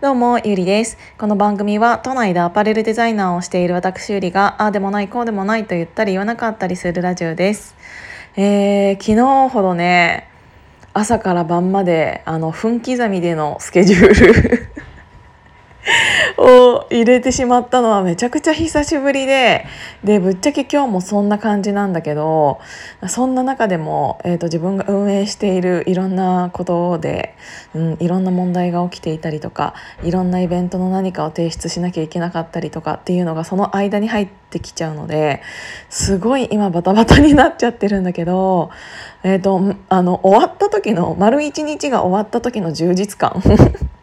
[0.00, 0.98] どうも、ゆりです。
[1.18, 7.76] この番組は都内でアパレルデザイナーをしている私ゆりが、ああでもない、こうでもないと言ったり言わなかったりするラジオです。
[8.36, 10.28] えー、昨日ほどね、
[10.92, 14.68] 朝から晩まで、あの、分刻みでのスケジュール
[16.38, 19.66] を入れてしまったのはめちゃくちゃ久しぶりで
[20.02, 22.60] でぶっちゃけ今日もそんな感じなんだけど
[23.08, 27.34] そんな中でも、えーと、自分が運営しているいろんなことで、
[27.74, 35.42] うん、いろんな問題が起きていたりとかいろんなイベントの何かを提出しなきゃいけなかったりとかっていうのがその間に入ってきちゃうので
[35.90, 38.70] すごい今バタバタになっちゃってるんだけど、
[39.22, 43.42] えー、とあの終わった時の丸一日が終わった時の充実感。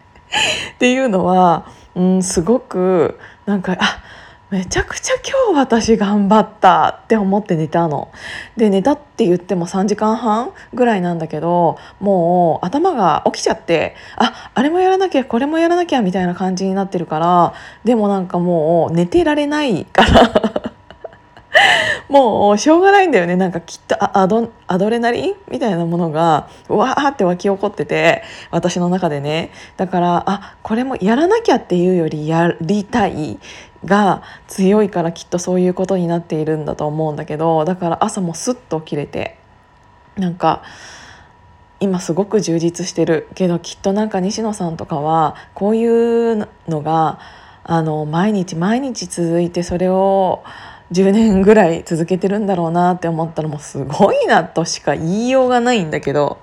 [0.76, 4.04] っていうのは、うん、すごくなんかあ
[4.52, 8.12] めちゃくちゃ今日私頑張ったって思って寝たの。
[8.58, 17.54] で寝たって言っても3時間半ぐらいなんだけどもう頭が起きちゃってああれもやらなきゃこれもやらなきゃみたいな感じになってるから
[17.86, 20.74] でもなんかもう寝てられないから
[22.12, 23.38] もうしょうがないんだよね。
[23.38, 29.52] なんかきっとアドアドレナリンみたいなものがわーって湧き起こってて私の中でね。
[29.78, 33.40] だからあこれもやらなきゃっていうよりやりたい
[33.86, 39.38] が強いからきっとそういうことになっているんだと思うんだけどだから朝もスッと起きれて
[40.18, 40.64] なんか
[41.80, 47.20] 今すごく充実してるけどきっとなんか西野さんとかはこういうのが
[47.64, 50.44] あの毎日毎日続いてそれを
[50.92, 56.40] 10年ぐらい続けてるんだろうなって思ったらもうすごいなとしか言いようがないんだけど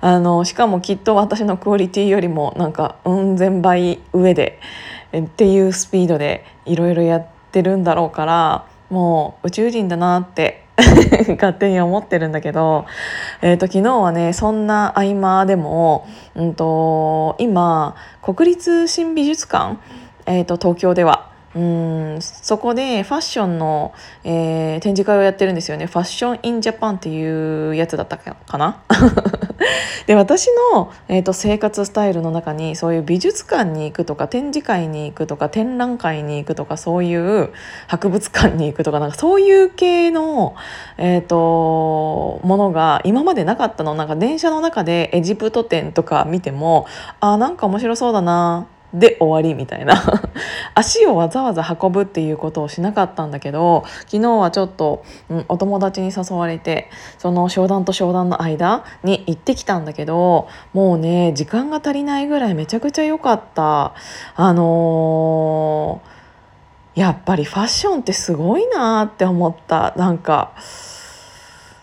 [0.00, 4.60] あのしかもきっと私のクオリティよりもなんかうん千倍上で
[5.16, 10.64] っていうスピードでいろいろやってるんだろうからもう宇宙人だなって
[11.40, 12.86] 勝手に思ってるんだけど、
[13.42, 19.76] えーと、昨日はねそんな合間でも、うんと、今国立新美術館、
[20.26, 23.92] えーと東京ではうんそこでファッションの、
[24.24, 25.86] えー、展示会をやってるんですよね。
[25.86, 28.82] ファッション・イン・ジャパンっていうやつだったかな？
[30.06, 37.50] で私の、えーと、生活スタイルの中にそういう美術館に行くとか展示会に行くとか展覧会に行くとかそういう
[37.86, 40.56] 博物館に行くとかなんかそういう系の、
[40.96, 43.94] えーと、ものが今までなかったの。
[43.94, 46.86] なんか電車の中でエジプト展とか見ても
[47.20, 48.66] あなんか面白そうだな。
[48.94, 49.94] で終わりみたいな
[50.74, 63.94] 足をわざわざ運ぶっていうことをしなかったんだけど昨日はちょっと、うん、お友達に誘われてその商談と商談の間に行ってきたんだけどもうね時間が足りないぐらいめちゃくちゃ良かった
[64.36, 70.52] あのー、やっぱりファッションってすごいなって思ったなんか。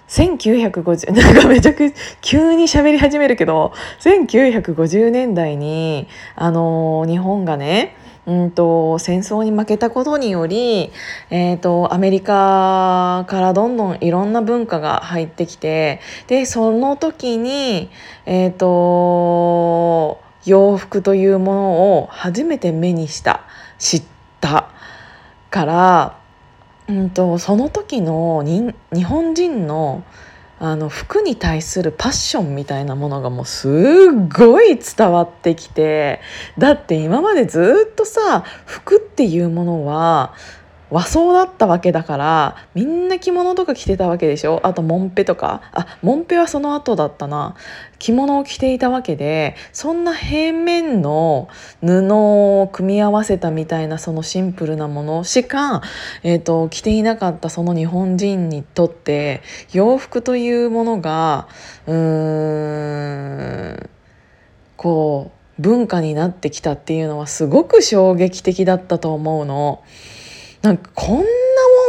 [0.10, 10.92] 1950なんかめちゃく急に喋り始めるけど1950年代にあの日本がねうんと戦争に負けたことにより、
[11.32, 17.90] えーと、アメリカからどんどんいろんな文化が入ってきてでその時に、
[18.26, 23.42] えーと洋服というものを初めて目にした
[23.78, 24.04] 知っ
[24.40, 24.70] た
[25.50, 26.19] から
[26.90, 30.04] うんと、その時の日本人の
[30.62, 33.72] あの服に対するパッションみたいなものがもうすっ
[34.28, 36.20] ごい伝わってきて
[36.58, 40.34] だって今までずっとさ服っていうものは
[40.92, 44.60] 和装だったわけだからみんな着物とか着てたわけでしょ？
[44.64, 45.62] あとモンペとか？
[45.72, 47.56] あモンペはその後だったな。
[48.00, 51.50] 着物を着ていたわけでそんな平面の
[51.82, 52.14] 布
[52.62, 55.24] を組み合わせたみたいなそのシンプルなもの。
[55.24, 55.82] しか、
[56.24, 59.42] えーと、着ていなかったその日本人にとって
[59.74, 61.48] 洋服というものが
[61.88, 63.90] うーん
[64.78, 69.84] こう文化になってきたっていうのはすごく衝撃的だったと思うの。
[70.62, 71.24] なんかこんな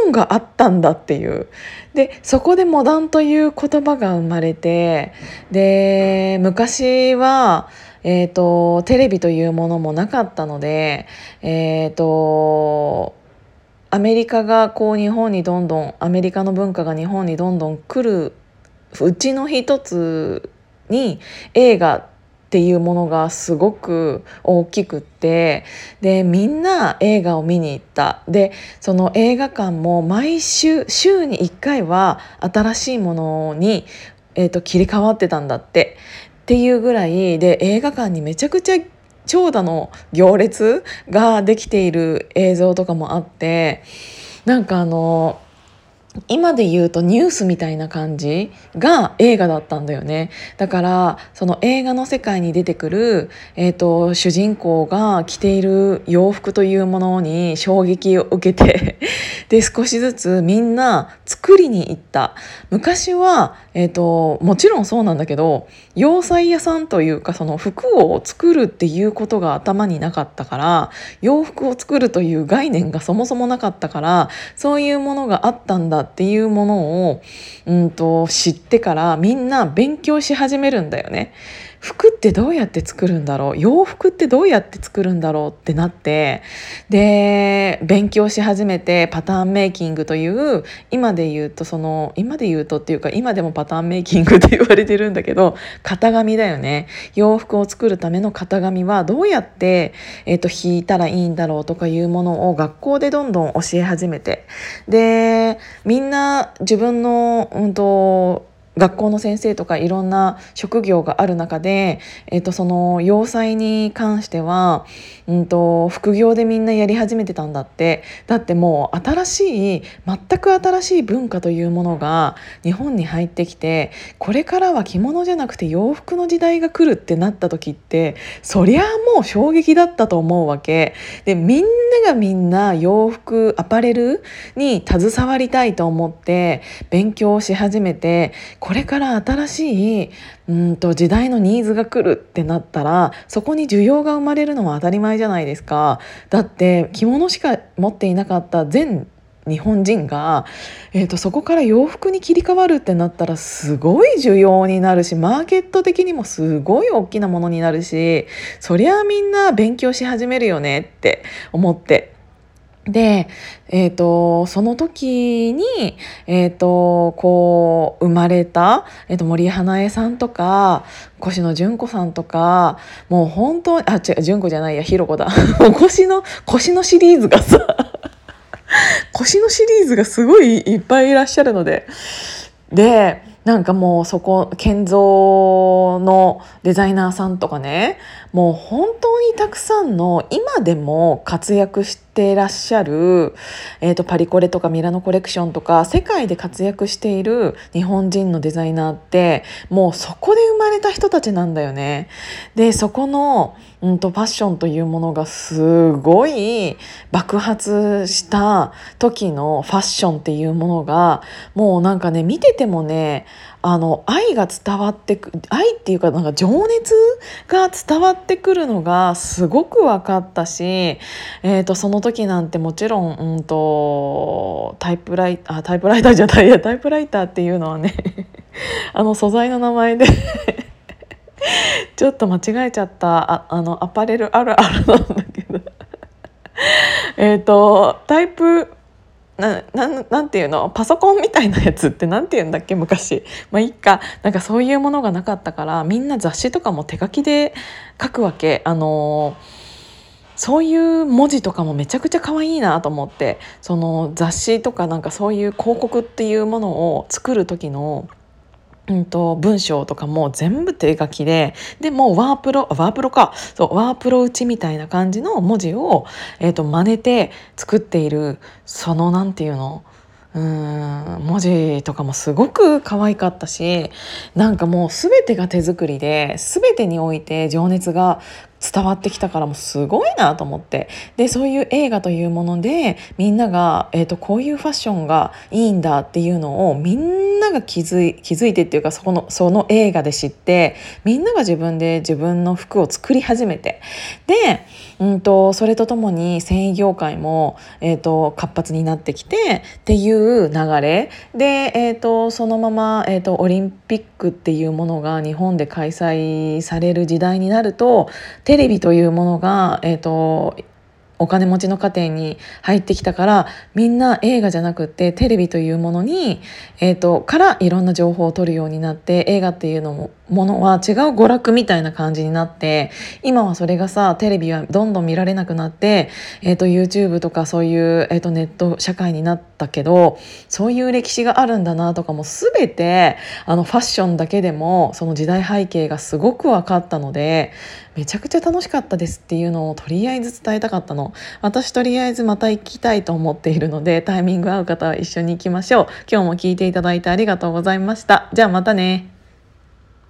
[0.05, 1.47] もんがあったんだっていう。
[1.93, 5.11] でそこでモダンという言葉が生まれて
[5.51, 7.67] で昔は、
[8.03, 11.05] えーと、テレビというものもなかったので
[11.41, 13.13] えっ、ー、と
[13.89, 18.33] アメリカがこう日本にどんどんアメリカの文化が日本にどんどん来る
[19.01, 20.49] うちの一つ
[20.89, 21.19] に
[21.53, 22.07] 映画
[22.51, 25.63] っていうものがすごく大きくって
[26.01, 28.23] でみんな映画を見に行った。
[28.27, 28.51] で
[28.81, 33.85] その映画館も毎週週に1回は新しいものに、
[34.35, 35.95] えーと、切り替わってたんだって。
[36.41, 38.83] っていうぐらいで映画館にめちゃくちゃ
[39.25, 43.83] 長蛇の行列ができている映像とかもあって
[44.43, 45.39] なんかあの
[46.27, 50.29] 今で言うとニュースみたいな感じが映画だったんだよね。
[50.57, 58.99] だからその映画の世界に出てくる、えーと、主人公が着ている洋服というものに衝撃を受けて
[59.47, 62.35] で少しずつみんな作りに行った。
[62.71, 70.89] 昔は、えーと、もちろんそうなんだけど洋裁屋さんというかその服を作るっていうことが頭になかったから
[71.21, 77.21] 洋服を作るという概念がそもそもなかったからそういうものがあったんだっていうものを、
[77.65, 81.33] うんと、知ってからみんな勉強し始めるんだよね。
[81.81, 83.57] 服ってどうやって作るんだろう？
[83.57, 86.43] 洋服ってどうやって作るんだろうってなって
[86.89, 96.87] で勉強し始めてパターンメイキングという今で言うとその今で言うとっていうか今でもパターンメイキングって言われてるんだけど型紙だよね。
[97.15, 99.93] 洋服を作るための型紙はどうやって、
[100.27, 104.45] えーと、引いたらいいんだろうとかいうものを学校でどんどん教え始めて。
[104.87, 114.85] でみんな自分の、うんと学校の先生とかいろんな職業がある中で、えー、とその洋裁に関しては、
[115.27, 118.03] うんと、副業でみんなやり始めてたんだって。
[118.27, 128.83] だってもう新しい全く新しい文化というものが日本に入ってきてこれからは着物じゃなくて洋服の時代が来るってなった時ってそりゃ
[129.13, 130.93] もう衝撃だったと思うわけ。
[131.25, 134.23] でみんながみんな洋服アパレル
[134.55, 140.09] に携わりたいと思って勉強し始めてこれから新しい
[140.47, 145.99] うんと時代のニーズが来るってなったらそこに需要が生まれるのは当たり前じゃないですか。
[146.29, 149.07] だって着物しか持っていなかった全
[149.47, 150.45] 日本人が、
[150.93, 158.27] えーと、そこから洋服に切り替わるってなったらすごい需要になるしマーケット的にもすごい大きなものになるし
[158.59, 162.10] そりゃあみんな勉強し始めるよねって思って
[162.85, 163.27] で、
[163.69, 165.63] えーと、その時に、
[166.25, 170.83] えーと、こう生まれた、えーと、森花江さんとか
[171.25, 175.27] 越野純子さんとかもう本当あ違う純子じゃないやひろ子だ。
[175.77, 177.59] 腰の腰のシリーズがさ
[179.13, 181.85] 腰のシリーズがすごいいっぱいいらっしゃるので。
[182.71, 187.97] でなんかもうそこ建造のデザイナーさんとかね
[188.33, 193.33] もう本当にたくさんの今でも活躍しててらっしゃる、
[193.79, 202.09] えーと、パリコレとかミラノコレクションとか世界で活躍している日本人のデザイナーってもうそこで生まれた人たちなんだよね。
[202.55, 206.77] でそこの、うんと、ファッションというものがすごい
[207.11, 211.21] 爆発した時のファッションっていうものが
[211.55, 213.25] もうなんかね見ててもね
[213.63, 216.93] あの愛が伝わってく愛っていうかなんか情熱
[217.47, 227.93] が伝わってくるのがすごく分かったし、えーと、その時なんてもちろん、うんと、タイプライあタイプライターじゃないや タイプライターっていうのはね
[228.93, 230.05] あの素材の名前で
[231.95, 235.59] ちょっと間違えちゃったああのアパレルあるあるなんだけど。
[237.17, 238.73] えっとタイプ
[239.41, 240.69] なななんていうの？
[240.69, 242.75] パソコンみたいなやつって何て言うんだっけ？
[242.75, 243.23] 昔。
[243.49, 243.99] まあいいか。
[244.21, 247.53] なんかそういうものがなかったからみんな雑誌とかも手書きで
[248.01, 248.61] 書くわけ。
[248.63, 249.35] あの
[250.35, 253.39] そういう文字とかもめちゃくちゃ可愛いなと思って。
[253.61, 258.07] その雑誌とかなんかそういう広告っていうものを作る時の
[258.91, 263.33] うんと、文章とかも全部手書きででもワープロワープロか。
[263.55, 266.05] そうワープロ打ちみたいな感じの文字を、
[266.39, 269.83] えーと、真似て作っているそのなんていうの？
[270.33, 270.91] うん。
[271.25, 273.91] 文字とかもすごく可愛かったし
[274.35, 278.21] なんかもう全てが手作りで全てにおいて情熱が
[278.61, 280.87] 伝わってきたからもすごいなと思って。
[281.17, 293.81] でそういう映画というものでみんなが、えーと、こういうファッションがいいんだっていうのをみんなが気づい気づいてっていうかそこのその映画で知ってみんなが自分で自分の服を作り始めて。
[294.27, 294.65] で、
[295.01, 301.09] うんと、それとともに繊維業界も、えーと、活発になってきてっていう流れ。
[301.33, 308.09] で、えー、とそのまま、えー、とオリンピックっていうものが日本で開催される時代になると
[308.43, 310.55] テレビというものが、えーと、
[311.17, 316.41] お金持ちの家庭に入ってきたからみんな映画じゃなくってテレビというものに、
[316.79, 322.89] えーと、からいろんな情報を取るようになって映画っていうのもものは違う娯楽みたいな感じになって
[323.21, 326.09] 今はそれがさテレビはどんどん見られなくなって、
[326.41, 337.51] えーと、YouTube とかそういう、えーと、ネット社会になったけどそういう歴史があるんだなとかも全てあのファッションだけでもその時代背景がすごく分かったので
[337.95, 341.13] めちゃくちゃ楽しかったですっていうのをとりあえず伝えたかったの。
[341.41, 345.87] 私とりあえずまた行きたいと思っているのでタイミング合う方は一緒に行きましょう。
[346.09, 348.29] 今日も聞いていただいてありがとうございました。
[348.33, 349.20] じゃあまたね。